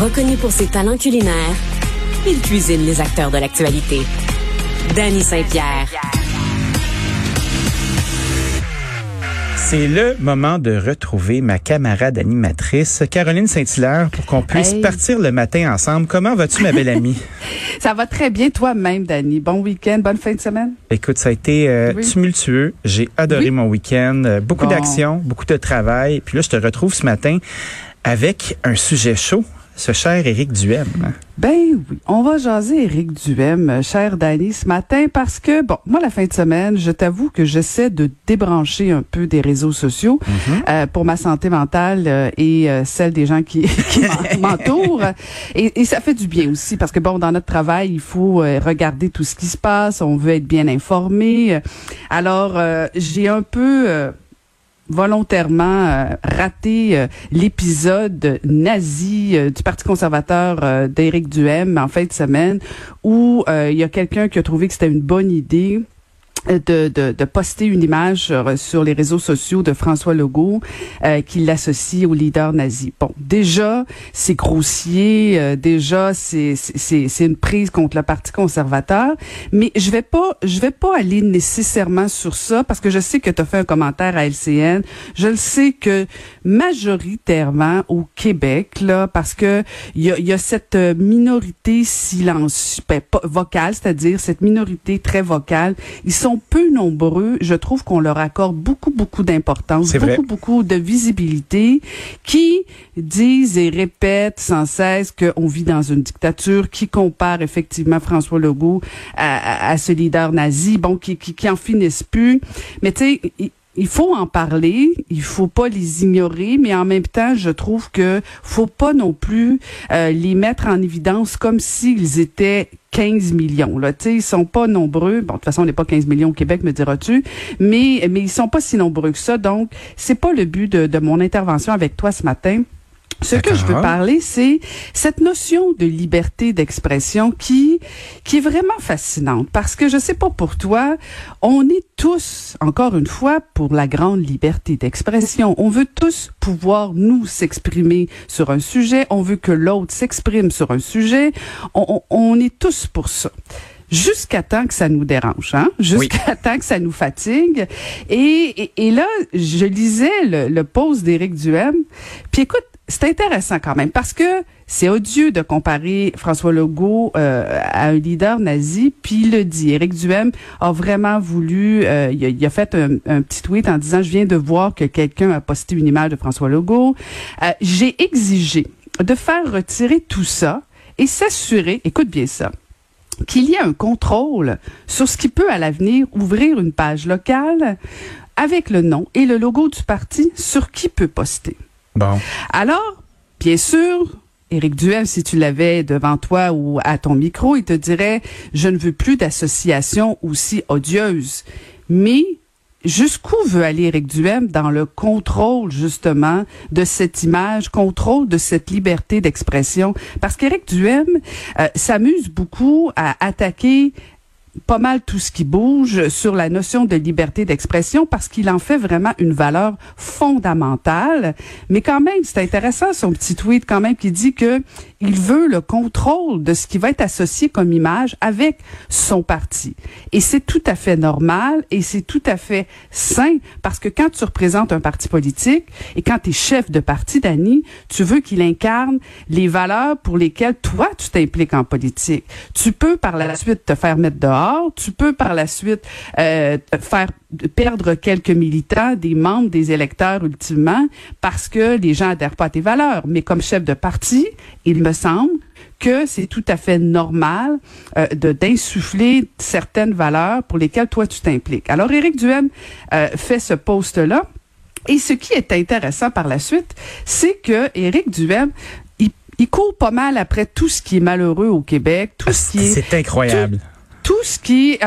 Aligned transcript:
Reconnu 0.00 0.36
pour 0.36 0.50
ses 0.52 0.66
talents 0.66 0.96
culinaires, 0.96 1.54
il 2.26 2.40
cuisine 2.40 2.84
les 2.86 3.00
acteurs 3.00 3.30
de 3.30 3.38
l'actualité. 3.38 4.00
Danny 4.96 5.22
Saint-Pierre. 5.22 5.88
C'est 9.56 9.86
le 9.86 10.16
moment 10.18 10.58
de 10.58 10.74
retrouver 10.78 11.42
ma 11.42 11.58
camarade 11.58 12.16
animatrice, 12.18 13.02
Caroline 13.10 13.46
Saint-Hilaire, 13.46 14.08
pour 14.10 14.24
qu'on 14.24 14.40
puisse 14.40 14.72
Hey. 14.72 14.80
partir 14.80 15.18
le 15.18 15.30
matin 15.30 15.70
ensemble. 15.74 16.06
Comment 16.06 16.34
vas-tu, 16.34 16.62
ma 16.62 16.72
belle 16.72 16.88
amie? 16.88 17.20
Ça 17.80 17.92
va 17.92 18.06
très 18.06 18.30
bien 18.30 18.48
toi-même, 18.48 19.04
Dani. 19.04 19.40
Bon 19.40 19.60
week-end, 19.60 19.98
bonne 19.98 20.16
fin 20.16 20.34
de 20.34 20.40
semaine. 20.40 20.72
Écoute, 20.90 21.18
ça 21.18 21.28
a 21.28 21.32
été 21.32 21.68
euh, 21.68 21.92
Oui. 21.94 22.02
tumultueux. 22.10 22.74
J'ai 22.84 23.08
adoré 23.18 23.44
Oui. 23.44 23.50
mon 23.50 23.66
week-end. 23.66 24.22
Euh, 24.24 24.40
beaucoup 24.40 24.64
Bon. 24.64 24.70
d'action, 24.70 25.20
beaucoup 25.22 25.44
de 25.44 25.56
travail. 25.58 26.20
Puis 26.24 26.36
là, 26.36 26.42
je 26.42 26.48
te 26.48 26.56
retrouve 26.56 26.94
ce 26.94 27.04
matin 27.04 27.38
avec 28.08 28.56
un 28.64 28.74
sujet 28.74 29.14
chaud, 29.14 29.44
ce 29.76 29.92
cher 29.92 30.26
Éric 30.26 30.50
Duhem. 30.52 30.86
Ben 31.36 31.50
oui, 31.90 31.98
on 32.06 32.22
va 32.22 32.38
jaser 32.38 32.84
Éric 32.84 33.12
Duhem, 33.12 33.68
euh, 33.68 33.82
cher 33.82 34.16
Dani, 34.16 34.54
ce 34.54 34.66
matin 34.66 35.04
parce 35.12 35.38
que, 35.38 35.62
bon, 35.62 35.76
moi, 35.84 36.00
la 36.00 36.08
fin 36.08 36.24
de 36.24 36.32
semaine, 36.32 36.78
je 36.78 36.90
t'avoue 36.90 37.28
que 37.28 37.44
j'essaie 37.44 37.90
de 37.90 38.10
débrancher 38.26 38.92
un 38.92 39.02
peu 39.02 39.26
des 39.26 39.42
réseaux 39.42 39.72
sociaux 39.72 40.18
euh, 40.70 40.86
pour 40.86 41.04
ma 41.04 41.18
santé 41.18 41.50
mentale 41.50 42.04
euh, 42.06 42.30
et 42.38 42.70
euh, 42.70 42.82
celle 42.86 43.12
des 43.12 43.26
gens 43.26 43.42
qui, 43.42 43.60
qui 43.90 44.00
m'en- 44.40 44.48
m'entourent. 44.48 45.02
Et, 45.54 45.78
et 45.78 45.84
ça 45.84 46.00
fait 46.00 46.14
du 46.14 46.28
bien 46.28 46.50
aussi 46.50 46.78
parce 46.78 46.90
que, 46.90 47.00
bon, 47.00 47.18
dans 47.18 47.30
notre 47.30 47.46
travail, 47.46 47.90
il 47.92 48.00
faut 48.00 48.42
euh, 48.42 48.58
regarder 48.64 49.10
tout 49.10 49.22
ce 49.22 49.34
qui 49.36 49.46
se 49.46 49.58
passe, 49.58 50.00
on 50.00 50.16
veut 50.16 50.32
être 50.32 50.46
bien 50.48 50.66
informé. 50.66 51.60
Alors, 52.08 52.52
euh, 52.56 52.86
j'ai 52.94 53.28
un 53.28 53.42
peu... 53.42 54.10
volontairement 54.88 55.86
euh, 55.86 56.16
euh, 56.66 57.06
l'épisode 57.30 58.40
nazi 58.44 59.36
euh, 59.36 59.50
du 59.50 59.62
Parti 59.62 59.84
conservateur 59.84 60.58
euh, 60.62 60.88
d'Éric 60.88 61.28
Duhem 61.28 61.78
en 61.78 61.88
fin 61.88 62.04
de 62.04 62.12
semaine 62.12 62.58
où 63.02 63.44
il 63.48 63.76
y 63.76 63.82
a 63.82 63.88
quelqu'un 63.88 64.28
qui 64.28 64.38
a 64.38 64.42
trouvé 64.42 64.66
que 64.66 64.72
c'était 64.74 64.88
une 64.88 65.00
bonne 65.00 65.30
idée 65.30 65.82
de, 66.48 66.88
de, 66.88 67.12
de 67.12 67.24
poster 67.24 67.66
une 67.66 67.82
image 67.82 68.24
sur, 68.24 68.58
sur 68.58 68.84
les 68.84 68.92
réseaux 68.92 69.18
sociaux 69.18 69.62
de 69.62 69.72
François 69.72 70.14
Legault 70.14 70.60
euh, 71.04 71.20
qui 71.22 71.40
l'associe 71.40 72.04
au 72.06 72.14
leader 72.14 72.52
nazi. 72.52 72.92
Bon, 72.98 73.10
déjà, 73.18 73.84
c'est 74.12 74.34
grossier, 74.34 75.38
euh, 75.38 75.56
déjà, 75.56 76.14
c'est 76.14 76.54
une 77.20 77.36
prise 77.36 77.70
contre 77.70 77.96
le 77.96 78.02
Parti 78.02 78.32
conservateur, 78.32 79.16
mais 79.52 79.70
je 79.76 79.90
vais 79.90 80.02
pas 80.02 80.36
je 80.42 80.60
vais 80.60 80.70
pas 80.70 80.96
aller 80.96 81.22
nécessairement 81.22 82.08
sur 82.08 82.34
ça 82.34 82.64
parce 82.64 82.80
que 82.80 82.90
je 82.90 83.00
sais 83.00 83.20
que 83.20 83.30
tu 83.30 83.42
as 83.42 83.44
fait 83.44 83.58
un 83.58 83.64
commentaire 83.64 84.16
à 84.16 84.26
LCN. 84.26 84.82
Je 85.14 85.28
le 85.28 85.36
sais 85.36 85.72
que 85.72 86.06
majoritairement 86.44 87.82
au 87.88 88.06
Québec 88.14 88.80
là 88.80 89.06
parce 89.06 89.34
que 89.34 89.62
il 89.94 90.04
y 90.04 90.12
a, 90.12 90.18
y 90.18 90.32
a 90.32 90.38
cette 90.38 90.74
euh, 90.74 90.94
minorité 90.94 91.84
silencieuse 91.84 92.80
ben, 92.88 93.00
vocale, 93.24 93.74
c'est-à-dire 93.74 94.20
cette 94.20 94.40
minorité 94.40 94.98
très 94.98 95.22
vocale, 95.22 95.74
ils 96.04 96.12
sont 96.12 96.37
peu 96.38 96.70
nombreux, 96.70 97.36
je 97.40 97.54
trouve 97.54 97.84
qu'on 97.84 98.00
leur 98.00 98.18
accorde 98.18 98.56
beaucoup 98.56 98.90
beaucoup 98.90 99.22
d'importance, 99.22 99.92
vrai. 99.94 100.16
beaucoup 100.16 100.26
beaucoup 100.26 100.62
de 100.62 100.74
visibilité 100.76 101.80
qui 102.24 102.62
disent 102.96 103.58
et 103.58 103.68
répètent 103.70 104.40
sans 104.40 104.66
cesse 104.66 105.12
qu'on 105.12 105.46
vit 105.46 105.64
dans 105.64 105.82
une 105.82 106.02
dictature, 106.02 106.70
qui 106.70 106.88
compare 106.88 107.42
effectivement 107.42 108.00
François 108.00 108.38
Legault 108.38 108.80
à, 109.16 109.66
à- 109.68 109.70
à 109.72 109.78
ce 109.78 109.92
leader 109.92 110.32
nazi, 110.32 110.78
bon, 110.78 110.96
qui, 110.96 111.16
qui, 111.16 111.34
qui 111.34 111.48
en 111.48 111.56
finissent 111.56 112.02
plus. 112.02 112.40
Mais 112.82 112.92
tu 112.92 113.20
sais, 113.20 113.50
il- 113.78 113.86
faut 113.86 114.14
en 114.14 114.26
parler, 114.26 114.92
il 115.10 115.22
faut 115.22 115.46
pas 115.46 115.68
les 115.68 116.02
ignorer, 116.04 116.58
mais 116.58 116.74
en 116.74 116.84
même 116.84 117.02
temps, 117.04 117.34
je 117.34 117.50
trouve 117.50 117.90
que 117.90 118.20
faut 118.42 118.66
pas 118.66 118.92
non 118.92 119.12
plus 119.12 119.60
euh, 119.92 120.10
les 120.10 120.34
mettre 120.34 120.66
en 120.66 120.80
évidence 120.82 121.36
comme 121.36 121.60
s'ils 121.60 122.20
étaient 122.20 122.68
15 122.90 123.32
millions. 123.32 123.78
Là, 123.78 123.92
tu 123.92 124.04
sais, 124.04 124.14
ils 124.16 124.22
sont 124.22 124.44
pas 124.44 124.66
nombreux. 124.66 125.20
Bon, 125.20 125.34
de 125.34 125.38
toute 125.38 125.44
façon, 125.46 125.62
on 125.62 125.64
n'est 125.66 125.72
pas 125.72 125.84
15 125.84 126.06
millions 126.06 126.28
au 126.30 126.32
Québec, 126.32 126.62
me 126.62 126.72
diras-tu, 126.72 127.22
mais 127.60 128.06
mais 128.10 128.20
ils 128.20 128.28
sont 128.30 128.48
pas 128.48 128.60
si 128.60 128.76
nombreux 128.76 129.12
que 129.12 129.18
ça. 129.18 129.38
Donc, 129.38 129.70
c'est 129.96 130.14
pas 130.14 130.32
le 130.32 130.44
but 130.44 130.70
de, 130.70 130.86
de 130.86 130.98
mon 130.98 131.20
intervention 131.20 131.72
avec 131.72 131.96
toi 131.96 132.12
ce 132.12 132.22
matin. 132.24 132.62
Ce 133.20 133.34
que 133.36 133.54
je 133.54 133.64
veux 133.66 133.74
parler, 133.82 134.20
c'est 134.20 134.60
cette 134.94 135.20
notion 135.20 135.72
de 135.72 135.84
liberté 135.86 136.52
d'expression 136.52 137.30
qui 137.32 137.80
qui 138.24 138.36
est 138.38 138.40
vraiment 138.40 138.78
fascinante 138.78 139.48
parce 139.52 139.74
que 139.74 139.88
je 139.88 139.98
sais 139.98 140.14
pas 140.14 140.30
pour 140.30 140.56
toi, 140.56 140.96
on 141.42 141.68
est 141.68 141.84
tous 141.96 142.56
encore 142.60 142.96
une 142.96 143.06
fois 143.08 143.40
pour 143.54 143.74
la 143.74 143.86
grande 143.88 144.24
liberté 144.28 144.76
d'expression. 144.76 145.54
On 145.58 145.68
veut 145.68 145.86
tous 145.92 146.30
pouvoir 146.38 146.94
nous 146.94 147.26
s'exprimer 147.26 148.08
sur 148.28 148.50
un 148.50 148.60
sujet, 148.60 149.06
on 149.10 149.22
veut 149.22 149.36
que 149.36 149.52
l'autre 149.52 149.92
s'exprime 149.92 150.50
sur 150.50 150.70
un 150.70 150.78
sujet. 150.78 151.32
On, 151.74 151.84
on- 151.88 152.02
on 152.10 152.40
est 152.40 152.56
tous 152.58 152.86
pour 152.86 153.08
ça 153.08 153.30
jusqu'à 153.90 154.42
temps 154.42 154.66
que 154.66 154.74
ça 154.74 154.88
nous 154.90 155.04
dérange, 155.06 155.52
hein? 155.54 155.70
jusqu'à 155.78 156.36
temps 156.36 156.58
que 156.58 156.64
ça 156.64 156.78
nous 156.78 156.92
fatigue. 156.92 157.66
Et, 158.10 158.54
et, 158.76 158.86
et 158.88 158.90
là, 158.90 159.06
je 159.32 159.64
lisais 159.64 160.24
le, 160.24 160.48
le 160.48 160.64
post 160.64 161.02
d'Éric 161.04 161.34
Duhem, 161.34 161.74
puis 162.30 162.42
écoute, 162.42 162.64
c'est 162.88 163.04
intéressant 163.04 163.58
quand 163.58 163.76
même 163.76 163.90
parce 163.90 164.12
que 164.12 164.42
c'est 164.66 164.88
odieux 164.88 165.30
de 165.30 165.42
comparer 165.42 166.12
François 166.16 166.52
Legault 166.52 167.12
euh, 167.16 167.44
à 167.64 167.88
un 167.88 167.92
leader 167.92 168.40
nazi, 168.40 168.92
puis 169.02 169.24
le 169.30 169.44
dit. 169.44 169.72
Éric 169.72 169.94
Duhem 169.94 170.32
a 170.60 170.72
vraiment 170.72 171.18
voulu, 171.20 171.84
euh, 171.84 172.10
il, 172.12 172.24
a, 172.24 172.28
il 172.28 172.46
a 172.46 172.50
fait 172.50 172.74
un, 172.74 172.96
un 173.06 173.22
petit 173.22 173.42
tweet 173.42 173.68
en 173.68 173.78
disant, 173.78 174.02
je 174.02 174.10
viens 174.10 174.24
de 174.24 174.36
voir 174.36 174.74
que 174.74 174.84
quelqu'un 174.84 175.30
a 175.30 175.40
posté 175.40 175.74
une 175.74 175.86
image 175.86 176.10
de 176.10 176.16
François 176.16 176.48
Legault. 176.48 176.94
Euh, 177.42 177.50
J'ai 177.60 178.02
exigé 178.02 178.66
de 179.02 179.14
faire 179.14 179.50
retirer 179.52 180.00
tout 180.00 180.24
ça 180.24 180.62
et 180.98 181.06
s'assurer, 181.06 181.80
écoute 181.84 182.08
bien 182.08 182.26
ça, 182.26 182.50
qu'il 183.26 183.44
y 183.44 183.54
ait 183.54 183.60
un 183.60 183.72
contrôle 183.72 184.58
sur 184.86 185.08
ce 185.08 185.16
qui 185.16 185.28
peut 185.28 185.50
à 185.50 185.58
l'avenir 185.58 186.06
ouvrir 186.12 186.58
une 186.58 186.72
page 186.72 187.06
locale 187.06 187.78
avec 188.36 188.70
le 188.70 188.82
nom 188.82 189.06
et 189.14 189.26
le 189.26 189.36
logo 189.38 189.68
du 189.68 189.82
parti 189.82 190.30
sur 190.34 190.70
qui 190.70 190.88
peut 190.88 191.08
poster. 191.08 191.56
Alors, 192.52 193.02
bien 193.40 193.56
sûr, 193.56 194.06
Éric 194.50 194.76
Duhem, 194.76 195.04
si 195.04 195.22
tu 195.22 195.36
l'avais 195.36 195.82
devant 195.82 196.16
toi 196.16 196.52
ou 196.52 196.80
à 196.84 196.98
ton 196.98 197.14
micro, 197.14 197.56
il 197.56 197.64
te 197.64 197.72
dirait, 197.72 198.22
je 198.54 198.68
ne 198.68 198.78
veux 198.78 198.92
plus 198.92 199.16
d'associations 199.16 200.16
aussi 200.22 200.62
odieuses. 200.68 201.44
Mais 201.90 202.24
jusqu'où 202.84 203.36
veut 203.46 203.64
aller 203.64 203.84
Éric 203.84 204.06
Duhem 204.06 204.48
dans 204.48 204.70
le 204.70 204.86
contrôle, 204.86 205.70
justement, 205.70 206.44
de 206.72 206.84
cette 206.84 207.22
image, 207.22 207.68
contrôle 207.68 208.26
de 208.28 208.38
cette 208.38 208.70
liberté 208.70 209.20
d'expression? 209.20 209.94
Parce 210.20 210.36
qu'Éric 210.36 210.66
Duhem 210.66 211.06
euh, 211.58 211.68
s'amuse 211.74 212.28
beaucoup 212.30 212.90
à 212.96 213.16
attaquer 213.24 213.92
pas 214.58 214.78
mal 214.78 215.00
tout 215.00 215.18
ce 215.18 215.30
qui 215.30 215.44
bouge 215.44 216.08
sur 216.08 216.34
la 216.34 216.48
notion 216.48 216.84
de 216.84 216.96
liberté 216.96 217.44
d'expression 217.44 218.06
parce 218.06 218.28
qu'il 218.28 218.48
en 218.50 218.58
fait 218.58 218.78
vraiment 218.78 219.12
une 219.18 219.32
valeur 219.32 219.76
fondamentale. 219.96 221.34
Mais 221.68 221.80
quand 221.80 222.00
même, 222.00 222.22
c'est 222.24 222.42
intéressant 222.42 222.92
son 222.92 223.12
petit 223.12 223.34
tweet 223.34 223.64
quand 223.66 223.80
même 223.80 223.96
qui 223.96 224.10
dit 224.10 224.34
que 224.34 224.62
il 225.00 225.18
veut 225.18 225.46
le 225.46 225.60
contrôle 225.60 226.42
de 226.42 226.54
ce 226.54 226.66
qui 226.66 226.78
va 226.78 226.90
être 226.90 227.00
associé 227.00 227.48
comme 227.48 227.72
image 227.72 228.16
avec 228.20 228.58
son 228.88 229.22
parti. 229.22 229.76
Et 230.12 230.20
c'est 230.20 230.40
tout 230.40 230.62
à 230.66 230.74
fait 230.74 230.96
normal 230.96 231.64
et 231.70 231.82
c'est 231.82 232.02
tout 232.02 232.22
à 232.26 232.36
fait 232.36 232.66
sain 232.90 233.36
parce 233.62 233.78
que 233.78 233.88
quand 233.88 234.10
tu 234.10 234.24
représentes 234.24 234.72
un 234.72 234.80
parti 234.80 235.08
politique 235.08 235.66
et 235.94 236.02
quand 236.02 236.18
tu 236.18 236.30
es 236.30 236.32
chef 236.32 236.70
de 236.70 236.80
parti, 236.80 237.20
Dani, 237.20 237.62
tu 237.88 238.02
veux 238.02 238.20
qu'il 238.20 238.42
incarne 238.42 238.98
les 239.28 239.46
valeurs 239.46 239.98
pour 239.98 240.18
lesquelles 240.18 240.56
toi, 240.56 240.88
tu 240.98 241.10
t'impliques 241.10 241.54
en 241.54 241.64
politique. 241.64 242.24
Tu 242.54 242.72
peux 242.72 242.96
par 242.96 243.16
la 243.16 243.36
suite 243.36 243.64
te 243.64 243.74
faire 243.74 243.96
mettre 243.96 244.18
dehors, 244.18 244.47
tu 244.76 244.92
peux 244.92 245.12
par 245.12 245.34
la 245.34 245.46
suite 245.46 245.82
euh, 246.18 246.58
faire 246.80 247.08
perdre 247.54 247.94
quelques 247.94 248.30
militants, 248.30 248.94
des 248.94 249.14
membres, 249.14 249.50
des 249.50 249.72
électeurs 249.72 250.24
ultimement, 250.24 250.88
parce 251.20 251.48
que 251.48 251.76
les 251.76 251.94
gens 251.94 252.10
adhèrent 252.10 252.36
pas 252.36 252.46
à 252.46 252.50
tes 252.50 252.60
valeurs. 252.60 253.02
Mais 253.06 253.22
comme 253.22 253.42
chef 253.42 253.64
de 253.64 253.74
parti, 253.74 254.26
il 254.64 254.82
me 254.82 254.92
semble 254.92 255.32
que 255.78 256.06
c'est 256.06 256.26
tout 256.26 256.44
à 256.48 256.56
fait 256.56 256.78
normal 256.78 257.58
euh, 257.96 258.06
d'insuffler 258.08 259.28
certaines 259.38 259.92
valeurs 259.92 260.42
pour 260.42 260.58
lesquelles 260.58 260.88
toi 260.88 261.06
tu 261.06 261.20
t'impliques. 261.20 261.70
Alors 261.70 261.90
Éric 261.92 262.16
Duhem 262.16 262.48
euh, 262.92 263.08
fait 263.16 263.40
ce 263.40 263.54
poste-là. 263.54 264.24
Et 264.88 264.98
ce 264.98 265.12
qui 265.12 265.34
est 265.34 265.52
intéressant 265.52 266.10
par 266.10 266.26
la 266.28 266.38
suite, 266.38 266.74
c'est 267.04 267.34
que 267.42 267.68
Éric 267.74 268.10
Duhem, 268.10 268.50
il, 268.98 269.48
court 269.48 269.76
pas 269.76 269.90
mal 269.92 270.16
après 270.16 270.46
tout 270.46 270.68
ce 270.68 270.82
qui 270.82 270.96
est 270.96 271.00
malheureux 271.00 271.46
au 271.46 271.60
Québec, 271.60 272.12
C'est 272.32 272.94
incroyable. 272.94 273.60
Ce 274.22 274.38
qui 274.38 274.72
est... 274.72 274.80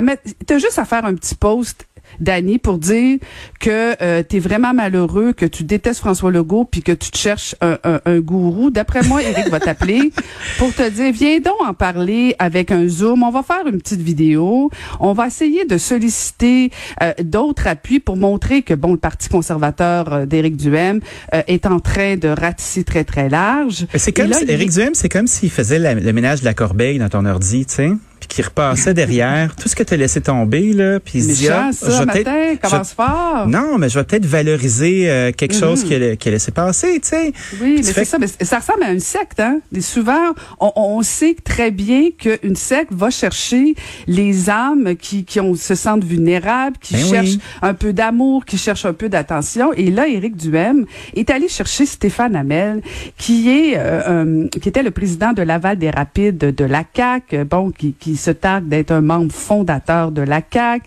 Tu 0.47 0.53
as 0.53 0.59
juste 0.59 0.79
à 0.79 0.85
faire 0.85 1.05
un 1.05 1.15
petit 1.15 1.35
post 1.35 1.87
Dani, 2.19 2.57
pour 2.57 2.77
dire 2.77 3.19
que 3.59 3.95
euh, 4.01 4.23
tu 4.27 4.37
es 4.37 4.39
vraiment 4.39 4.73
malheureux, 4.73 5.33
que 5.33 5.45
tu 5.45 5.63
détestes 5.63 5.99
François 5.99 6.31
Legault, 6.31 6.65
puis 6.65 6.81
que 6.81 6.91
tu 6.91 7.11
te 7.11 7.17
cherches 7.17 7.55
un, 7.61 7.77
un, 7.83 8.19
gourou. 8.19 8.69
D'après 8.69 9.03
moi, 9.03 9.21
Eric 9.23 9.49
va 9.49 9.59
t'appeler 9.59 10.11
pour 10.57 10.73
te 10.73 10.89
dire, 10.89 11.11
viens 11.13 11.39
donc 11.39 11.55
en 11.65 11.73
parler 11.73 12.35
avec 12.39 12.71
un 12.71 12.87
Zoom. 12.87 13.23
On 13.23 13.31
va 13.31 13.43
faire 13.43 13.65
une 13.67 13.79
petite 13.79 14.01
vidéo. 14.01 14.69
On 14.99 15.13
va 15.13 15.27
essayer 15.27 15.65
de 15.65 15.77
solliciter 15.77 16.71
euh, 17.01 17.13
d'autres 17.23 17.67
appuis 17.67 17.99
pour 17.99 18.17
montrer 18.17 18.61
que, 18.61 18.73
bon, 18.73 18.91
le 18.91 18.97
Parti 18.97 19.29
conservateur 19.29 20.13
euh, 20.13 20.25
d'Éric 20.25 20.57
Duhem 20.57 20.99
euh, 21.33 21.41
est 21.47 21.65
en 21.65 21.79
train 21.79 22.17
de 22.17 22.27
ratisser 22.27 22.83
très, 22.83 23.03
très 23.03 23.29
large. 23.29 23.87
C'est 23.95 24.11
comme 24.11 24.33
si, 24.33 24.45
Éric 24.47 24.71
Duhem, 24.71 24.93
c'est 24.93 25.09
comme 25.09 25.27
s'il 25.27 25.49
faisait 25.49 25.79
le 25.79 26.13
ménage 26.13 26.41
de 26.41 26.45
la 26.45 26.53
corbeille 26.53 26.99
dans 26.99 27.09
ton 27.09 27.25
ordi, 27.25 27.65
tu 27.65 27.73
sais 27.73 27.91
puis 28.21 28.29
qui 28.29 28.41
repassait 28.43 28.93
derrière 28.93 29.55
tout 29.55 29.67
ce 29.67 29.75
que 29.75 29.81
tu 29.83 29.95
as 29.95 29.97
laissé 29.97 30.21
tomber 30.21 30.73
là, 30.73 30.99
puis 30.99 31.19
il 31.19 31.23
se 31.23 31.39
dit 31.39 31.49
ah, 31.49 31.71
ça, 31.73 32.05
matin, 32.05 32.55
commence 32.61 32.93
fort. 32.93 33.47
Non, 33.47 33.77
mais 33.79 33.89
je 33.89 33.97
vais 33.97 34.05
peut-être 34.05 34.25
valoriser 34.25 35.09
euh, 35.09 35.31
quelque 35.31 35.55
chose 35.55 35.83
qui 35.83 35.95
a, 35.95 36.15
qui 36.15 36.29
a, 36.29 36.31
laissé 36.31 36.51
passer, 36.51 36.99
tu 37.01 37.09
sais. 37.09 37.33
Oui, 37.59 37.75
mais 37.77 37.83
c'est 37.83 38.05
ça, 38.05 38.19
mais 38.19 38.27
ça 38.27 38.59
ressemble 38.59 38.83
à 38.83 38.91
une 38.91 38.99
secte 38.99 39.39
hein. 39.39 39.59
souvent 39.79 40.33
on, 40.59 40.71
on, 40.75 41.01
sait 41.01 41.35
très 41.43 41.71
bien 41.71 42.09
qu'une 42.15 42.55
secte 42.55 42.93
va 42.93 43.09
chercher 43.09 43.75
les 44.07 44.49
âmes 44.49 44.95
qui 44.95 45.25
qui 45.25 45.39
ont, 45.39 45.55
se 45.55 45.73
sentent 45.73 46.03
vulnérables, 46.03 46.77
qui 46.79 46.93
ben 46.93 47.05
cherchent 47.05 47.37
un 47.61 47.73
peu 47.73 47.91
d'amour, 47.91 48.45
qui 48.45 48.57
cherchent 48.57 48.85
un 48.85 48.93
peu 48.93 49.09
d'attention 49.09 49.73
et 49.73 49.89
là 49.89 50.07
Éric 50.07 50.35
Duhem 50.35 50.85
est 51.15 51.29
allé 51.31 51.47
chercher 51.47 51.85
Stéphane 51.87 52.35
Hamel 52.35 52.81
qui 53.17 53.49
est 53.49 53.77
euh, 53.77 54.01
euh, 54.07 54.47
qui 54.49 54.69
était 54.69 54.83
le 54.83 54.91
président 54.91 55.33
de 55.33 55.41
Laval 55.41 55.77
des 55.77 55.89
Rapides 55.89 56.37
de 56.37 56.65
la 56.65 56.83
CAC, 56.83 57.35
bon 57.49 57.71
qui, 57.71 57.93
qui 57.93 58.10
se 58.17 58.31
targue 58.31 58.67
d'être 58.67 58.91
un 58.91 59.01
membre 59.01 59.31
fondateur 59.31 60.11
de 60.11 60.21
la 60.21 60.41
CAC, 60.41 60.83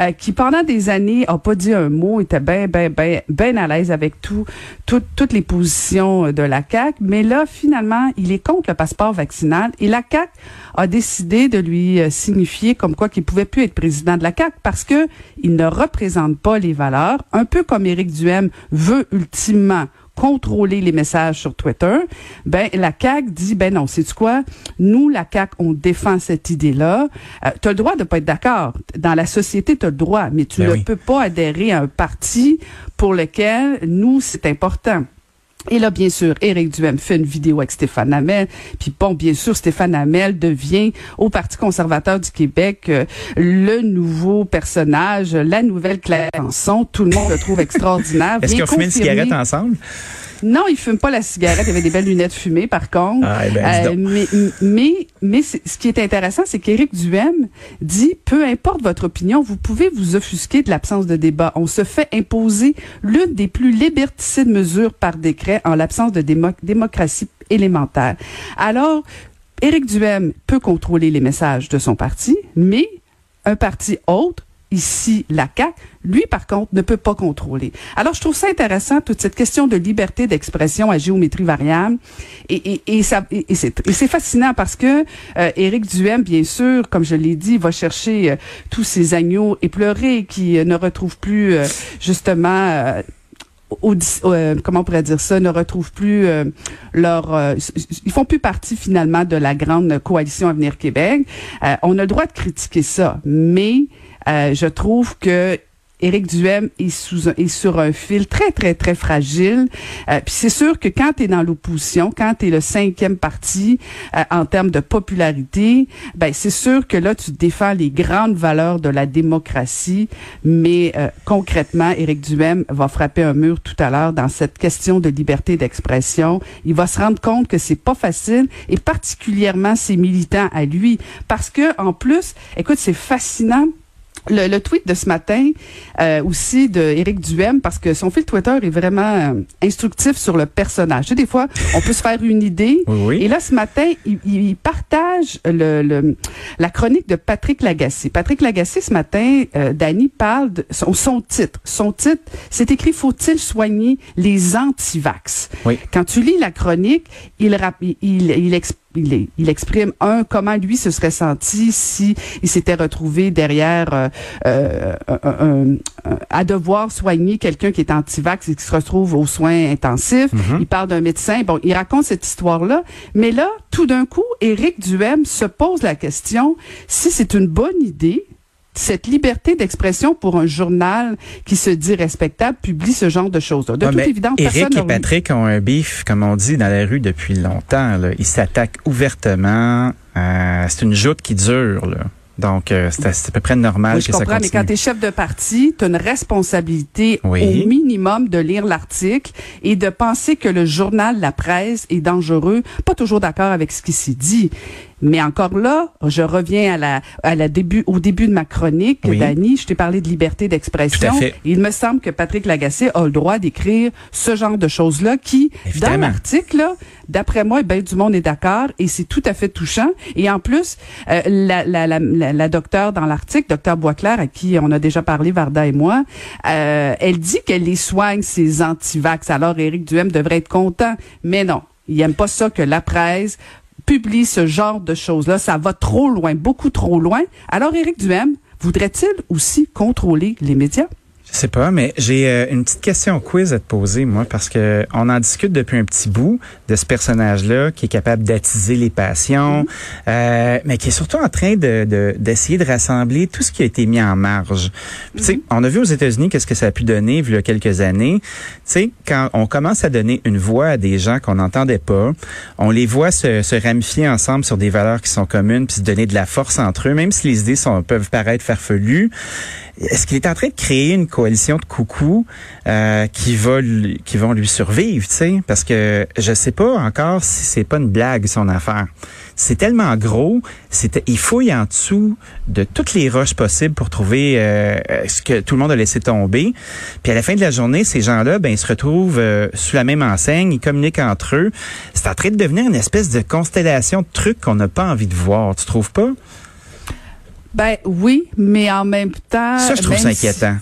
euh, 0.00 0.12
qui 0.12 0.32
pendant 0.32 0.62
des 0.62 0.88
années 0.88 1.24
a 1.28 1.38
pas 1.38 1.54
dit 1.54 1.72
un 1.72 1.88
mot, 1.88 2.20
était 2.20 2.40
bien, 2.40 2.66
bien, 2.66 2.90
bien, 2.90 3.20
bien 3.28 3.56
à 3.56 3.66
l'aise 3.66 3.90
avec 3.90 4.20
tout, 4.20 4.44
toutes 4.84 5.32
les 5.32 5.42
positions 5.42 6.32
de 6.32 6.42
la 6.42 6.62
CAC, 6.62 6.96
mais 7.00 7.22
là 7.22 7.44
finalement 7.46 8.10
il 8.16 8.32
est 8.32 8.44
contre 8.44 8.70
le 8.70 8.74
passeport 8.74 9.12
vaccinal 9.12 9.72
et 9.78 9.88
la 9.88 10.02
CAC 10.02 10.30
a 10.74 10.86
décidé 10.86 11.48
de 11.48 11.58
lui 11.58 12.00
euh, 12.00 12.10
signifier 12.10 12.74
comme 12.74 12.94
quoi 12.94 13.08
qu'il 13.08 13.24
pouvait 13.24 13.44
plus 13.44 13.64
être 13.64 13.74
président 13.74 14.16
de 14.16 14.22
la 14.22 14.32
CAC 14.32 14.54
parce 14.62 14.84
que 14.84 15.08
il 15.42 15.56
ne 15.56 15.66
représente 15.66 16.38
pas 16.38 16.58
les 16.58 16.72
valeurs, 16.72 17.18
un 17.32 17.44
peu 17.44 17.62
comme 17.62 17.86
Éric 17.86 18.12
Duhem 18.12 18.50
veut 18.70 19.06
ultimement 19.12 19.86
contrôler 20.16 20.80
les 20.80 20.92
messages 20.92 21.38
sur 21.38 21.54
Twitter, 21.54 21.98
ben 22.44 22.68
la 22.72 22.90
CAC 22.90 23.32
dit 23.32 23.54
ben 23.54 23.74
non, 23.74 23.86
c'est 23.86 24.12
quoi? 24.12 24.42
Nous 24.78 25.08
la 25.08 25.24
CAC 25.24 25.50
on 25.58 25.72
défend 25.72 26.18
cette 26.18 26.50
idée-là. 26.50 27.08
Euh, 27.44 27.50
tu 27.60 27.68
as 27.68 27.72
le 27.72 27.76
droit 27.76 27.94
de 27.94 28.04
pas 28.04 28.18
être 28.18 28.24
d'accord. 28.24 28.72
Dans 28.98 29.14
la 29.14 29.26
société, 29.26 29.76
tu 29.76 29.86
as 29.86 29.90
le 29.90 29.96
droit, 29.96 30.30
mais 30.30 30.46
tu 30.46 30.62
ben 30.62 30.76
ne 30.76 30.82
peux 30.82 30.96
pas 30.96 31.22
adhérer 31.22 31.72
à 31.72 31.82
un 31.82 31.86
parti 31.86 32.58
pour 32.96 33.14
lequel 33.14 33.78
nous 33.86 34.20
c'est 34.20 34.46
important. 34.46 35.04
Et 35.70 35.78
là, 35.78 35.90
bien 35.90 36.10
sûr, 36.10 36.34
Éric 36.40 36.70
Duhem 36.70 36.98
fait 36.98 37.16
une 37.16 37.24
vidéo 37.24 37.58
avec 37.58 37.70
Stéphane 37.70 38.12
Hamel. 38.12 38.46
Puis 38.78 38.94
bon, 38.98 39.14
bien 39.14 39.34
sûr, 39.34 39.56
Stéphane 39.56 39.94
Hamel 39.94 40.38
devient 40.38 40.92
au 41.18 41.28
Parti 41.28 41.56
conservateur 41.56 42.20
du 42.20 42.30
Québec 42.30 42.84
euh, 42.88 43.04
le 43.36 43.80
nouveau 43.80 44.44
personnage, 44.44 45.34
la 45.34 45.62
nouvelle 45.62 46.00
Claire 46.00 46.30
Tout 46.92 47.04
le 47.04 47.10
monde 47.10 47.30
le 47.30 47.38
trouve 47.38 47.60
extraordinaire. 47.60 48.38
Est-ce 48.42 48.54
qu'ils 48.54 48.62
ont 48.62 48.66
fumé 48.66 48.84
une 48.84 48.90
cigarette 48.90 49.32
ensemble? 49.32 49.76
Non, 50.42 50.64
il 50.68 50.76
fume 50.76 50.98
pas 50.98 51.10
la 51.10 51.22
cigarette. 51.22 51.66
Il 51.66 51.70
avait 51.70 51.82
des 51.82 51.90
belles 51.90 52.04
lunettes 52.04 52.32
fumées, 52.32 52.66
par 52.66 52.90
contre. 52.90 53.26
Ah, 53.26 53.46
eh 53.46 53.50
ben, 53.50 53.86
euh, 53.86 53.94
mais 53.96 54.26
mais, 54.60 55.06
mais 55.22 55.42
ce 55.42 55.78
qui 55.78 55.88
est 55.88 55.98
intéressant, 55.98 56.42
c'est 56.44 56.58
qu'Éric 56.58 56.94
Duhem 56.94 57.48
dit, 57.80 58.16
peu 58.24 58.44
importe 58.44 58.82
votre 58.82 59.04
opinion, 59.04 59.42
vous 59.42 59.56
pouvez 59.56 59.88
vous 59.88 60.16
offusquer 60.16 60.62
de 60.62 60.70
l'absence 60.70 61.06
de 61.06 61.16
débat. 61.16 61.52
On 61.54 61.66
se 61.66 61.84
fait 61.84 62.08
imposer 62.12 62.74
l'une 63.02 63.34
des 63.34 63.48
plus 63.48 63.70
liberticides 63.70 64.48
mesures 64.48 64.92
par 64.92 65.16
décret 65.16 65.60
en 65.64 65.74
l'absence 65.74 66.12
de 66.12 66.22
démocratie 66.62 67.28
élémentaire. 67.50 68.16
Alors, 68.56 69.02
Éric 69.62 69.86
Duhem 69.86 70.32
peut 70.46 70.60
contrôler 70.60 71.10
les 71.10 71.20
messages 71.20 71.68
de 71.68 71.78
son 71.78 71.96
parti, 71.96 72.36
mais 72.54 72.88
un 73.44 73.56
parti 73.56 73.98
autre 74.06 74.45
ici 74.70 75.24
la 75.30 75.48
CAQ, 75.54 75.72
lui, 76.04 76.24
par 76.30 76.46
contre, 76.46 76.68
ne 76.72 76.82
peut 76.82 76.96
pas 76.96 77.14
contrôler. 77.14 77.72
Alors, 77.96 78.14
je 78.14 78.20
trouve 78.20 78.34
ça 78.34 78.48
intéressant, 78.48 79.00
toute 79.00 79.20
cette 79.20 79.34
question 79.34 79.66
de 79.66 79.76
liberté 79.76 80.26
d'expression 80.26 80.90
à 80.90 80.98
géométrie 80.98 81.44
variable. 81.44 81.98
Et, 82.48 82.56
et, 82.74 82.98
et, 82.98 83.02
ça, 83.02 83.26
et, 83.30 83.54
c'est 83.54 84.08
fascinant 84.08 84.54
parce 84.54 84.76
que 84.76 85.04
euh, 85.36 85.50
Éric 85.56 85.86
Duhem, 85.86 86.22
bien 86.22 86.44
sûr, 86.44 86.88
comme 86.88 87.04
je 87.04 87.16
l'ai 87.16 87.36
dit, 87.36 87.58
va 87.58 87.70
chercher 87.70 88.32
euh, 88.32 88.36
tous 88.70 88.84
ces 88.84 89.14
agneaux 89.14 89.56
éplorés 89.62 90.24
qui 90.24 90.58
euh, 90.58 90.64
ne 90.64 90.74
retrouvent 90.74 91.18
plus, 91.18 91.54
euh, 91.54 91.64
justement... 92.00 93.02
comment 94.62 94.80
on 94.80 94.84
pourrait 94.84 95.02
dire 95.02 95.20
ça, 95.20 95.40
ne 95.40 95.48
retrouvent 95.48 95.90
plus 95.90 96.24
leur, 96.92 97.56
ils 98.04 98.12
font 98.12 98.24
plus 98.24 98.38
partie 98.38 98.76
finalement 98.76 99.24
de 99.24 99.36
la 99.36 99.56
grande 99.56 99.98
coalition 99.98 100.48
Avenir 100.48 100.78
Québec. 100.78 101.26
on 101.82 101.98
a 101.98 102.02
le 102.02 102.06
droit 102.06 102.26
de 102.26 102.32
critiquer 102.32 102.82
ça, 102.82 103.20
mais 103.24 103.86
euh, 104.28 104.54
je 104.54 104.66
trouve 104.66 105.16
que 105.18 105.58
Éric 105.98 106.26
Duhem 106.26 106.68
est, 106.78 106.90
sous 106.90 107.30
est 107.30 107.48
sur 107.48 107.78
un 107.78 107.90
fil 107.90 108.26
très, 108.26 108.50
très, 108.50 108.74
très 108.74 108.94
fragile. 108.94 109.66
Euh, 110.10 110.20
puis 110.22 110.34
c'est 110.34 110.50
sûr 110.50 110.78
que 110.78 110.88
quand 110.88 111.12
tu 111.16 111.22
es 111.22 111.26
dans 111.26 111.42
l'opposition, 111.42 112.12
quand 112.14 112.34
tu 112.38 112.48
es 112.48 112.50
le 112.50 112.60
cinquième 112.60 113.16
parti 113.16 113.78
euh, 114.14 114.22
en 114.30 114.44
termes 114.44 114.70
de 114.70 114.80
popularité, 114.80 115.88
ben 116.14 116.34
c'est 116.34 116.50
sûr 116.50 116.86
que 116.86 116.98
là, 116.98 117.14
tu 117.14 117.30
défends 117.30 117.72
les 117.72 117.88
grandes 117.88 118.36
valeurs 118.36 118.78
de 118.78 118.90
la 118.90 119.06
démocratie. 119.06 120.10
Mais 120.44 120.92
concrètement, 121.24 121.92
Éric 121.96 122.20
Duhem 122.20 122.66
va 122.68 122.88
frapper 122.88 123.22
un 123.22 123.32
mur 123.32 123.60
tout 123.60 123.76
à 123.78 123.88
l'heure 123.88 124.12
dans 124.12 124.28
cette 124.28 124.58
question 124.58 125.00
de 125.00 125.08
liberté 125.08 125.56
d'expression. 125.56 126.40
Il 126.66 126.74
va 126.74 126.86
se 126.86 126.98
rendre 126.98 127.20
compte 127.22 127.48
que 127.48 127.56
c'est 127.56 127.74
pas 127.74 127.94
facile, 127.94 128.48
et 128.68 128.76
particulièrement 128.76 129.76
ses 129.76 129.96
militants 129.96 130.48
à 130.52 130.66
lui. 130.66 130.98
Parce 131.26 131.48
que, 131.48 131.80
en 131.80 131.94
plus, 131.94 132.34
écoute, 132.56 132.78
c'est 132.78 132.92
fascinant 132.92 133.66
le, 134.28 134.48
le, 134.48 134.60
tweet 134.60 134.86
de 134.86 134.94
ce 134.94 135.08
matin 135.08 135.50
euh, 136.00 136.22
aussi 136.22 136.68
de 136.68 136.80
Éric 136.80 137.20
Duhem 137.20 137.60
parce 137.60 137.78
que 137.78 137.94
son 137.94 138.10
fil 138.10 138.24
Twitter 138.24 138.56
est 138.62 138.70
vraiment 138.70 139.34
euh, 139.34 139.40
instructif 139.62 140.16
sur 140.16 140.36
le 140.36 140.46
personnage. 140.46 141.06
Tu 141.06 141.08
sais, 141.10 141.14
des 141.14 141.26
fois, 141.26 141.46
on 141.74 141.80
peut 141.80 141.92
se 141.92 142.02
faire 142.02 142.22
une 142.22 142.42
idée. 142.42 142.84
Et 143.12 143.28
là, 143.28 143.40
ce 143.40 143.54
matin, 143.54 143.92
il, 144.04 144.18
il 144.24 144.56
partage 144.56 145.38
le, 145.44 145.82
le, 145.82 146.16
la 146.58 146.70
chronique 146.70 147.08
de 147.08 147.16
Patrick 147.16 147.62
Lagacé. 147.62 148.10
Patrick 148.10 148.40
Lagacé, 148.40 148.80
ce 148.80 148.92
matin, 148.92 149.44
euh, 149.54 149.72
Danny 149.72 150.08
parle 150.08 150.52
de 150.52 150.66
son, 150.70 150.92
son 150.92 151.20
titre. 151.20 151.60
Son 151.64 151.92
titre, 151.92 152.22
c'est 152.50 152.70
écrit 152.70 152.92
Faut-il 152.92 153.38
soigner 153.38 153.98
les 154.16 154.56
antivax? 154.56 155.50
Oui. 155.64 155.78
Quand 155.92 156.04
tu 156.04 156.22
lis 156.22 156.38
la 156.38 156.50
chronique, 156.50 157.06
il, 157.38 157.56
il, 157.80 157.96
il, 158.02 158.30
il 158.30 158.54
explique 158.54 158.85
il, 158.96 159.28
il, 159.38 159.48
exprime 159.48 159.92
un 160.00 160.24
comment 160.24 160.56
lui 160.56 160.76
se 160.76 160.90
serait 160.90 161.10
senti 161.10 161.72
si 161.72 162.14
il 162.42 162.48
s'était 162.48 162.74
retrouvé 162.74 163.30
derrière 163.30 164.10
euh, 164.46 164.94
euh, 165.08 165.76
à 166.30 166.44
devoir 166.44 166.90
soigner 166.90 167.38
quelqu'un 167.38 167.72
qui 167.72 167.80
est 167.80 167.90
anti-vax 167.90 168.48
et 168.48 168.54
qui 168.54 168.64
se 168.64 168.74
retrouve 168.74 169.14
aux 169.14 169.26
soins 169.26 169.70
intensifs. 169.70 170.32
Mm-hmm. 170.32 170.60
Il 170.60 170.66
parle 170.66 170.88
d'un 170.88 171.00
médecin. 171.00 171.42
Bon, 171.42 171.58
il 171.62 171.74
raconte 171.74 172.04
cette 172.04 172.26
histoire-là, 172.26 172.82
mais 173.14 173.30
là, 173.30 173.48
tout 173.70 173.86
d'un 173.86 174.06
coup, 174.06 174.24
Éric 174.40 174.80
Duhem 174.80 175.24
se 175.24 175.44
pose 175.44 175.82
la 175.82 175.94
question 175.94 176.56
si 176.88 177.10
c'est 177.10 177.34
une 177.34 177.46
bonne 177.46 177.82
idée 177.82 178.26
cette 178.78 179.06
liberté 179.06 179.56
d'expression 179.56 180.14
pour 180.14 180.36
un 180.36 180.46
journal 180.46 181.16
qui 181.44 181.56
se 181.56 181.70
dit 181.70 181.94
respectable 181.94 182.58
publie 182.60 182.92
ce 182.92 183.08
genre 183.08 183.30
de 183.30 183.40
choses-là. 183.40 183.76
De 183.76 183.86
toute 183.86 184.00
évidence, 184.00 184.34
Éric 184.38 184.76
et 184.76 184.82
Patrick 184.82 185.30
ont 185.30 185.44
un 185.44 185.60
bif, 185.60 186.04
comme 186.04 186.22
on 186.22 186.36
dit, 186.36 186.56
dans 186.56 186.68
la 186.68 186.84
rue 186.86 187.00
depuis 187.00 187.34
longtemps. 187.34 187.96
Là. 187.96 188.10
Ils 188.18 188.26
s'attaquent 188.26 188.78
ouvertement. 188.84 189.92
Euh, 190.16 190.64
c'est 190.68 190.82
une 190.82 190.94
joute 190.94 191.22
qui 191.22 191.34
dure. 191.34 191.86
Là. 191.86 192.04
Donc, 192.38 192.70
euh, 192.70 192.90
c'est 192.90 193.06
à 193.06 193.30
peu 193.32 193.40
près 193.40 193.56
normal 193.56 193.96
oui, 193.96 194.04
que 194.04 194.12
ça 194.12 194.18
comprends, 194.18 194.34
continue. 194.34 194.50
mais 194.52 194.60
quand 194.60 194.66
tu 194.66 194.72
es 194.74 194.76
chef 194.76 195.00
de 195.00 195.08
parti, 195.08 195.74
tu 195.76 195.84
as 195.84 195.88
une 195.88 195.96
responsabilité 195.96 197.20
au 197.24 197.32
minimum 197.32 198.28
de 198.28 198.38
lire 198.38 198.66
l'article 198.66 199.32
et 199.62 199.74
de 199.74 199.88
penser 199.88 200.36
que 200.36 200.48
le 200.48 200.66
journal, 200.66 201.18
la 201.18 201.32
presse 201.32 201.86
est 201.88 202.00
dangereux. 202.00 202.62
Pas 202.84 202.94
toujours 202.94 203.20
d'accord 203.20 203.52
avec 203.52 203.72
ce 203.72 203.80
qui 203.80 203.92
s'est 203.92 204.14
dit. 204.14 204.50
Mais 205.02 205.22
encore 205.22 205.56
là, 205.56 205.92
je 206.06 206.22
reviens 206.22 206.74
à 206.74 206.76
la, 206.78 207.00
à 207.22 207.34
la 207.34 207.48
début, 207.48 207.84
au 207.86 208.00
début 208.00 208.28
de 208.28 208.32
ma 208.32 208.44
chronique, 208.44 209.00
oui. 209.04 209.18
Dani, 209.18 209.56
je 209.56 209.66
t'ai 209.66 209.74
parlé 209.74 210.00
de 210.00 210.08
liberté 210.08 210.48
d'expression. 210.48 211.12
Il 211.44 211.60
me 211.60 211.70
semble 211.70 212.00
que 212.00 212.10
Patrick 212.10 212.46
Lagacé 212.46 212.90
a 212.94 213.04
le 213.04 213.10
droit 213.10 213.38
d'écrire 213.38 213.90
ce 214.10 214.36
genre 214.36 214.56
de 214.56 214.68
choses-là 214.68 215.16
qui, 215.18 215.50
dans 215.80 216.00
l'article, 216.00 216.64
d'après 217.08 217.44
moi, 217.44 217.62
ben, 217.62 217.82
du 217.82 217.94
monde 217.94 218.14
est 218.14 218.22
d'accord 218.22 218.68
et 218.78 218.88
c'est 218.88 219.04
tout 219.04 219.22
à 219.26 219.34
fait 219.34 219.48
touchant. 219.48 219.90
Et 220.14 220.30
en 220.30 220.38
plus, 220.38 220.78
euh, 221.10 221.20
la, 221.26 221.64
la, 221.64 221.86
la, 221.86 221.98
la, 221.98 222.48
docteure 222.48 222.92
dans 222.92 223.06
l'article, 223.06 223.48
docteur 223.50 223.76
Boisclair, 223.76 224.18
à 224.18 224.26
qui 224.26 224.58
on 224.60 224.70
a 224.70 224.78
déjà 224.78 225.02
parlé, 225.02 225.30
Varda 225.30 225.66
et 225.66 225.72
moi, 225.72 226.04
euh, 226.46 226.94
elle 226.98 227.18
dit 227.18 227.38
qu'elle 227.46 227.64
les 227.64 227.76
soigne, 227.76 228.22
ces 228.22 228.62
antivax. 228.62 229.30
Alors, 229.30 229.58
Éric 229.58 229.84
Duhem 229.84 230.10
devrait 230.10 230.38
être 230.38 230.48
content. 230.48 230.94
Mais 231.22 231.44
non. 231.44 231.62
Il 231.88 232.00
aime 232.00 232.14
pas 232.14 232.26
ça 232.26 232.50
que 232.50 232.62
la 232.62 232.80
presse 232.80 233.38
publie 233.84 234.26
ce 234.26 234.46
genre 234.46 234.80
de 234.80 234.94
choses-là. 234.94 235.38
Ça 235.38 235.58
va 235.58 235.72
trop 235.72 236.08
loin, 236.08 236.34
beaucoup 236.34 236.70
trop 236.70 236.98
loin. 236.98 237.20
Alors, 237.48 237.74
Éric 237.74 237.98
Duhem, 237.98 238.36
voudrait-il 238.60 239.12
aussi 239.28 239.66
contrôler 239.66 240.36
les 240.40 240.54
médias? 240.54 240.88
Je 241.32 241.36
sais 241.38 241.48
pas, 241.48 241.70
mais 241.70 241.92
j'ai 241.98 242.28
euh, 242.28 242.46
une 242.50 242.64
petite 242.64 242.80
question 242.80 243.18
quiz 243.20 243.52
à 243.52 243.58
te 243.58 243.64
poser, 243.64 244.04
moi, 244.04 244.24
parce 244.24 244.48
que 244.48 244.86
on 244.94 245.08
en 245.08 245.18
discute 245.18 245.52
depuis 245.52 245.76
un 245.76 245.84
petit 245.84 246.08
bout 246.08 246.38
de 246.68 246.76
ce 246.76 246.86
personnage-là 246.86 247.72
qui 247.72 247.86
est 247.86 247.88
capable 247.88 248.22
d'attiser 248.22 248.76
les 248.76 248.90
passions, 248.90 249.64
mm-hmm. 249.64 250.08
euh, 250.08 250.58
mais 250.64 250.78
qui 250.78 250.88
est 250.88 250.92
surtout 250.92 251.18
en 251.18 251.28
train 251.28 251.56
de 251.56 252.14
d'essayer 252.18 252.58
de, 252.58 252.64
rassembler 252.64 253.26
tout 253.26 253.42
ce 253.42 253.52
qui 253.52 253.62
a 253.62 253.64
été 253.66 253.86
mis 253.86 254.00
en 254.00 254.16
marge. 254.16 254.70
Tu 255.16 255.22
sais, 255.22 255.32
mm-hmm. 255.34 255.40
on 255.50 255.64
a 255.64 255.68
vu 255.68 255.80
aux 255.80 255.84
États-Unis 255.84 256.28
qu'est-ce 256.28 256.46
que 256.46 256.54
ça 256.54 256.66
a 256.66 256.70
pu 256.70 256.84
donner 256.84 257.18
il 257.18 257.30
y 257.30 257.36
a 257.36 257.42
quelques 257.42 257.80
années. 257.80 258.20
Tu 258.20 258.26
sais, 258.64 258.90
quand 259.06 259.28
on 259.32 259.46
commence 259.46 259.84
à 259.84 259.90
donner 259.90 260.20
une 260.24 260.38
voix 260.38 260.68
à 260.68 260.76
des 260.76 260.98
gens 260.98 261.18
qu'on 261.18 261.34
n'entendait 261.34 261.78
pas, 261.78 262.12
on 262.56 262.70
les 262.70 262.86
voit 262.86 263.10
se, 263.10 263.42
se 263.42 263.56
ramifier 263.56 264.08
ensemble 264.08 264.44
sur 264.44 264.56
des 264.56 264.70
valeurs 264.70 265.02
qui 265.02 265.10
sont 265.10 265.26
communes, 265.26 265.66
puis 265.66 265.76
se 265.76 265.80
donner 265.82 266.06
de 266.06 266.14
la 266.14 266.24
force 266.24 266.58
entre 266.58 266.88
eux, 266.88 266.94
même 266.94 267.12
si 267.12 267.26
les 267.28 267.40
idées 267.40 267.56
sont, 267.56 267.82
peuvent 267.82 268.10
paraître 268.10 268.44
farfelues. 268.44 269.10
Est-ce 269.78 270.06
qu'il 270.06 270.16
est 270.16 270.26
en 270.26 270.34
train 270.34 270.48
de 270.48 270.54
créer 270.54 270.94
une 270.94 271.06
coalition 271.16 271.56
de 271.56 271.64
coucous 271.64 272.26
euh, 272.66 273.06
qui 273.06 273.36
va 273.36 273.60
qui 274.04 274.18
vont 274.18 274.34
lui 274.34 274.46
survivre, 274.46 275.08
tu 275.08 275.14
sais 275.14 275.40
Parce 275.46 275.64
que 275.64 276.06
je 276.18 276.34
sais 276.34 276.50
pas 276.50 276.74
encore 276.74 277.24
si 277.24 277.42
c'est 277.44 277.64
pas 277.64 277.78
une 277.78 277.88
blague 277.88 278.26
son 278.26 278.50
affaire. 278.50 278.86
C'est 279.34 279.56
tellement 279.56 279.96
gros, 279.96 280.42
c'est 280.68 281.02
il 281.06 281.18
fouille 281.18 281.54
en 281.54 281.64
dessous 281.64 282.18
de 282.48 282.64
toutes 282.64 282.92
les 282.92 283.08
roches 283.08 283.32
possibles 283.32 283.74
pour 283.74 283.88
trouver 283.88 284.34
euh, 284.36 284.78
ce 285.08 285.22
que 285.22 285.40
tout 285.40 285.54
le 285.54 285.60
monde 285.62 285.72
a 285.72 285.76
laissé 285.76 286.00
tomber. 286.00 286.52
Puis 287.02 287.12
à 287.12 287.14
la 287.14 287.22
fin 287.22 287.34
de 287.34 287.40
la 287.40 287.50
journée, 287.50 287.84
ces 287.84 288.02
gens-là, 288.02 288.38
ben 288.38 288.50
ils 288.50 288.58
se 288.58 288.66
retrouvent 288.66 289.18
euh, 289.18 289.48
sous 289.54 289.74
la 289.74 289.84
même 289.84 290.02
enseigne, 290.02 290.52
ils 290.52 290.60
communiquent 290.60 290.98
entre 290.98 291.36
eux. 291.36 291.50
C'est 291.94 292.08
en 292.08 292.14
train 292.14 292.28
de 292.28 292.36
devenir 292.36 292.66
une 292.66 292.74
espèce 292.74 293.08
de 293.08 293.22
constellation 293.22 294.02
de 294.02 294.06
trucs 294.12 294.38
qu'on 294.38 294.56
n'a 294.56 294.68
pas 294.68 294.84
envie 294.84 295.06
de 295.06 295.14
voir. 295.14 295.56
Tu 295.56 295.64
trouves 295.64 295.92
pas? 295.92 296.10
Ben 297.54 297.78
oui, 297.86 298.28
mais 298.36 298.70
en 298.70 298.84
même 298.84 299.12
temps. 299.30 299.58
Ça, 299.58 299.74
je 299.74 299.80
trouve 299.80 299.96
ça 299.96 300.08
inquiétant. 300.08 300.56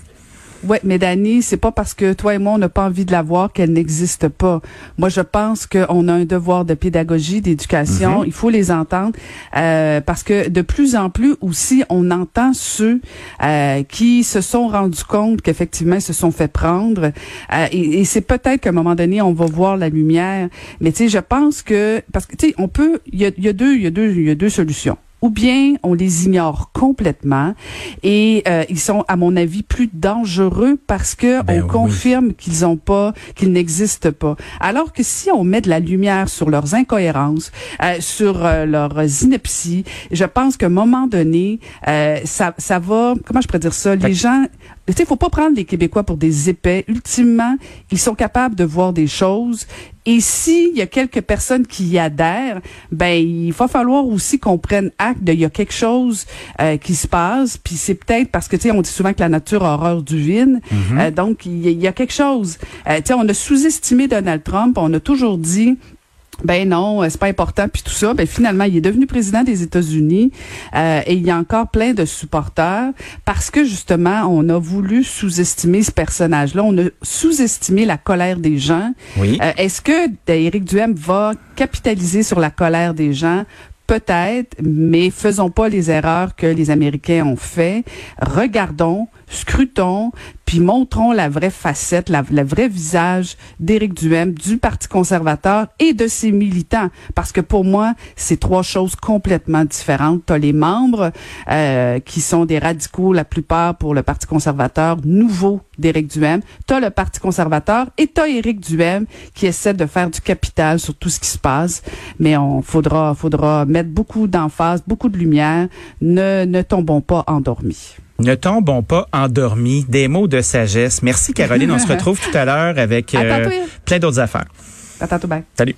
Oui, 0.67 0.79
mais 0.83 0.99
Dani, 0.99 1.43
c'est 1.43 1.59
pas 1.59 1.73
parce 1.73 1.93
que 1.93 2.15
toi 2.15 2.35
et 2.35 2.39
moi, 2.39 2.55
on 2.55 2.59
n'a 2.59 2.71
pas 2.71 2.87
envie 2.87 3.05
de 3.05 3.13
la 3.13 3.23
voir 3.23 3.53
qu'elle 3.53 3.73
n'existe 3.73 4.29
pas. 4.29 4.63
Moi, 4.97 5.11
je 5.11 5.21
pense 5.21 5.67
qu'on 5.67 6.09
a 6.09 6.13
un 6.13 6.25
devoir 6.25 6.65
de 6.65 6.73
pédagogie, 6.73 7.43
d'éducation. 7.43 8.21
Mhm. 8.21 8.27
Il 8.27 8.33
faut 8.33 8.49
les 8.49 8.71
entendre 8.71 9.13
euh, 9.57 10.01
parce 10.01 10.23
que 10.23 10.49
de 10.49 10.63
plus 10.63 10.97
en 10.97 11.11
plus 11.11 11.37
aussi, 11.43 11.85
on 11.91 12.11
entend 12.11 12.53
ceux 12.55 13.01
euh, 13.43 13.83
qui 13.83 14.25
se 14.25 14.41
sont 14.41 14.69
rendus 14.69 15.05
compte 15.05 15.43
qu'effectivement, 15.43 15.97
ils 15.97 16.03
se 16.03 16.15
sont 16.15 16.31
fait 16.31 16.49
prendre. 16.49 17.13
Euh, 17.53 17.67
et, 17.71 18.01
et 18.01 18.05
c'est 18.05 18.23
peut-être 18.23 18.63
qu'à 18.63 18.71
un 18.71 18.73
moment 18.73 18.95
donné, 18.95 19.21
on 19.21 19.35
va 19.35 19.47
voir 19.47 19.77
la 19.77 19.91
lumière. 19.91 20.49
Mais 20.81 20.93
tu 20.93 21.05
sais, 21.05 21.09
je 21.11 21.19
pense 21.19 21.61
que 21.61 22.03
parce 22.11 22.25
que 22.25 22.37
tu 22.37 22.49
sais, 22.49 22.55
on 22.57 22.69
peut. 22.69 23.01
Il 23.13 23.21
y 23.21 23.27
a, 23.27 23.31
y 23.37 23.49
a 23.49 23.53
deux, 23.53 23.75
il 23.75 23.83
y 23.83 23.87
a 23.87 23.91
deux, 23.91 24.11
il 24.13 24.27
y 24.27 24.31
a 24.31 24.35
deux 24.35 24.49
solutions 24.49 24.97
ou 25.25 25.31
bien 25.31 25.77
on 25.83 25.95
les 25.95 26.27
ignore 26.27 26.71
complètement 26.75 27.55
et 28.03 28.43
euh, 28.47 28.63
ils 28.69 28.79
sont 28.79 29.07
à 29.09 29.17
mon 29.17 29.37
avis 29.37 29.63
plus 29.63 29.89
dangereux 29.91 30.79
parce 30.87 31.15
que 31.15 31.43
ben 31.43 31.65
on 31.65 31.67
confirme 31.67 32.35
qu'ils 32.35 32.67
ont 32.67 32.77
pas 32.77 33.15
qu'ils 33.35 33.51
n'existent 33.51 34.13
pas 34.13 34.37
alors 34.61 34.93
que 34.93 35.03
si 35.03 35.31
on 35.31 35.43
met 35.43 35.63
de 35.63 35.71
la 35.71 35.81
lumière 35.81 36.29
sur 36.29 36.51
leurs 36.51 36.75
incohérences 36.75 37.53
euh, 37.83 37.97
sur 38.01 38.45
euh, 38.45 38.67
leurs 38.67 39.23
inepties 39.23 39.85
je 40.11 40.27
pense 40.27 40.59
qu'à 40.59 40.67
un 40.67 40.69
moment 40.69 41.07
donné 41.07 41.59
ça 41.87 42.53
ça 42.59 42.79
va 42.79 43.15
comment 43.25 43.41
je 43.41 43.47
pourrais 43.47 43.61
dire 43.61 43.73
ça? 43.73 43.97
Les 43.97 44.13
gens 44.13 44.45
tu 44.87 44.93
sais, 44.93 45.07
faut 45.07 45.17
pas 45.17 45.31
prendre 45.31 45.57
les 45.57 45.65
Québécois 45.65 46.03
pour 46.03 46.19
des 46.19 46.51
épais. 46.51 46.85
Ultimement, 46.89 47.57
ils 47.91 47.99
sont 47.99 48.15
capables 48.15 48.55
de 48.55 48.65
voir 48.65 48.93
des 48.93 49.07
choses. 49.07 49.67
Et 50.07 50.21
s'il 50.21 50.77
y 50.77 50.83
a 50.83 50.87
quelques 50.87 51.23
personnes 51.23 51.67
qui 51.67 51.85
y 51.85 51.99
adhèrent, 51.99 52.61
ben 52.93 53.15
il 53.15 53.53
va 53.53 53.69
falloir 53.69 54.07
aussi 54.07 54.39
qu'on 54.39 54.59
prenne 54.59 54.91
acte 54.99 55.25
de 55.25 55.33
il 55.33 55.41
y 55.41 55.45
a 55.45 55.51
quelque 55.51 55.73
chose 55.73 56.27
euh, 56.61 56.77
qui 56.77 56.95
se 56.95 57.09
passe. 57.09 57.57
Puis 57.57 57.77
c'est 57.77 57.95
peut-être 57.95 58.31
parce 58.31 58.47
que 58.47 58.57
tu 58.57 58.63
sais, 58.63 58.71
on 58.71 58.83
dit 58.83 58.91
souvent 58.91 59.13
que 59.15 59.21
la 59.21 59.31
nature 59.31 59.65
a 59.65 59.75
horreur 59.75 60.03
du 60.03 60.19
vide. 60.19 60.61
Mm-hmm. 60.61 61.01
Euh, 61.01 61.11
donc 61.11 61.47
il 61.47 61.81
y, 61.81 61.87
a 61.87 61.93
quelque 61.93 62.13
chose. 62.13 62.59
Euh, 62.89 62.99
tu 62.99 63.07
sais, 63.07 63.15
on 63.15 63.27
a 63.29 63.35
sous-estimé 63.35 64.07
Donald 64.07 64.43
Trump. 64.43 64.77
On 64.79 64.93
a 64.93 65.01
toujours 65.01 65.39
dit 65.39 65.79
ben 66.43 66.69
non, 66.69 67.03
euh, 67.03 67.09
c'est 67.09 67.21
pas 67.21 67.27
important 67.27 67.69
puis 67.69 67.83
tout 67.83 67.93
ça. 67.93 68.15
Ben 68.15 68.27
finalement, 68.27 68.65
il 68.65 68.77
est 68.77 68.81
devenu 68.81 69.07
président 69.07 69.43
des 69.43 69.63
États-Unis 69.63 70.33
euh, 70.75 71.01
et 71.07 71.15
il 71.15 71.25
y 71.25 71.31
a 71.31 71.37
encore 71.37 71.69
plein 71.69 71.93
de 71.93 72.05
supporters 72.05 72.91
parce 73.25 73.51
que 73.51 73.65
justement, 73.65 74.23
on 74.29 74.49
a 74.49 74.59
voulu 74.59 75.05
sous-estimer 75.05 75.83
ce 75.83 75.93
personnage-là. 75.93 76.63
On 76.65 76.77
a 76.79 76.89
sous-estimé 77.03 77.85
la 77.85 77.99
colère 77.99 78.39
des 78.39 78.59
gens. 78.59 78.93
Oui. 79.17 79.39
Euh, 79.43 79.53
est-ce 79.57 79.81
que 79.81 80.09
Éric 80.27 80.65
Duhem 80.65 80.95
va 80.95 81.33
capitaliser 81.57 82.23
sur 82.23 82.41
la 82.41 82.51
colère 82.51 82.95
des 82.95 83.13
gens? 83.13 83.45
Peut-être, 83.87 84.57
mais 84.63 85.11
faisons 85.11 85.51
pas 85.51 85.69
les 85.69 85.91
erreurs 85.91 86.35
que 86.35 86.47
les 86.47 86.71
Américains 86.71 87.27
ont 87.27 87.37
fait. 87.37 87.85
Regardons, 88.19 89.09
scrutons, 89.29 90.11
puis 90.45 90.61
montrons 90.61 91.13
la 91.13 91.29
vraie 91.29 91.51
facette, 91.51 92.09
la, 92.09 92.23
le 92.31 92.43
vrai 92.43 92.69
visage 92.69 93.37
d'Éric 93.61 93.95
Duhem, 93.95 94.33
du 94.33 94.59
Parti 94.59 94.89
conservateur 94.89 95.69
et 95.79 95.95
de 95.95 96.07
ses 96.07 96.33
militants. 96.33 96.89
Parce 97.15 97.33
que 97.33 97.41
pour 97.41 97.65
moi, 97.65 97.95
c'est 98.17 98.39
trois 98.39 98.63
choses 98.63 98.97
complètement 98.97 99.65
différentes. 99.65 100.27
Tu 100.27 100.33
as 100.33 100.39
les 100.39 100.53
membres 100.53 101.13
euh, 101.51 101.99
qui 102.01 102.21
sont 102.21 102.45
des 102.45 102.59
radicaux, 102.59 103.13
la 103.13 103.25
plupart 103.25 103.77
pour 103.77 103.95
le 103.95 104.03
Parti 104.03 104.27
conservateur, 104.27 104.99
nouveau 105.05 105.61
d'Éric 105.79 106.09
Duhem. 106.09 106.41
Tu 106.67 106.75
as 106.75 106.81
le 106.81 106.91
Parti 106.91 107.21
conservateur 107.21 107.87
et 107.99 108.07
tu 108.07 108.21
as 108.21 108.29
Éric 108.29 108.61
Duhem 108.61 109.07
qui 109.35 109.47
essaie 109.47 109.75
de 109.75 109.87
faire 109.87 110.11
du 110.11 110.21
capital 110.21 110.79
sur 110.79 110.95
tout 110.95 111.09
ce 111.09 111.21
qui 111.21 111.29
se 111.29 111.39
passe. 111.39 111.83
Mais 112.19 112.37
on 112.37 112.63
faudra, 112.63 113.15
faudra 113.15 113.65
mettre 113.65 113.91
beaucoup 113.91 114.27
d'emphase, 114.27 114.83
beaucoup 114.87 115.09
de 115.09 115.17
lumière. 115.17 115.69
Ne, 116.01 116.45
ne 116.45 116.63
tombons 116.63 117.01
pas 117.01 117.25
endormis. 117.27 117.97
Ne 118.19 118.35
tombons 118.35 118.83
pas 118.83 119.07
endormis. 119.13 119.85
Des 119.89 120.09
mots 120.09 120.29
de 120.29 120.41
sagesse. 120.41 121.03
Merci 121.03 121.33
Caroline. 121.33 121.71
On 121.71 121.79
se 121.79 121.89
retrouve 121.93 122.21
tout 122.21 122.37
à 122.37 122.45
l'heure 122.45 122.79
avec 122.79 123.15
euh, 123.15 123.49
plein 123.85 123.99
d'autres 123.99 124.21
affaires. 124.21 124.47
À 125.01 125.07
tantôt, 125.07 125.29
Salut. 125.57 125.75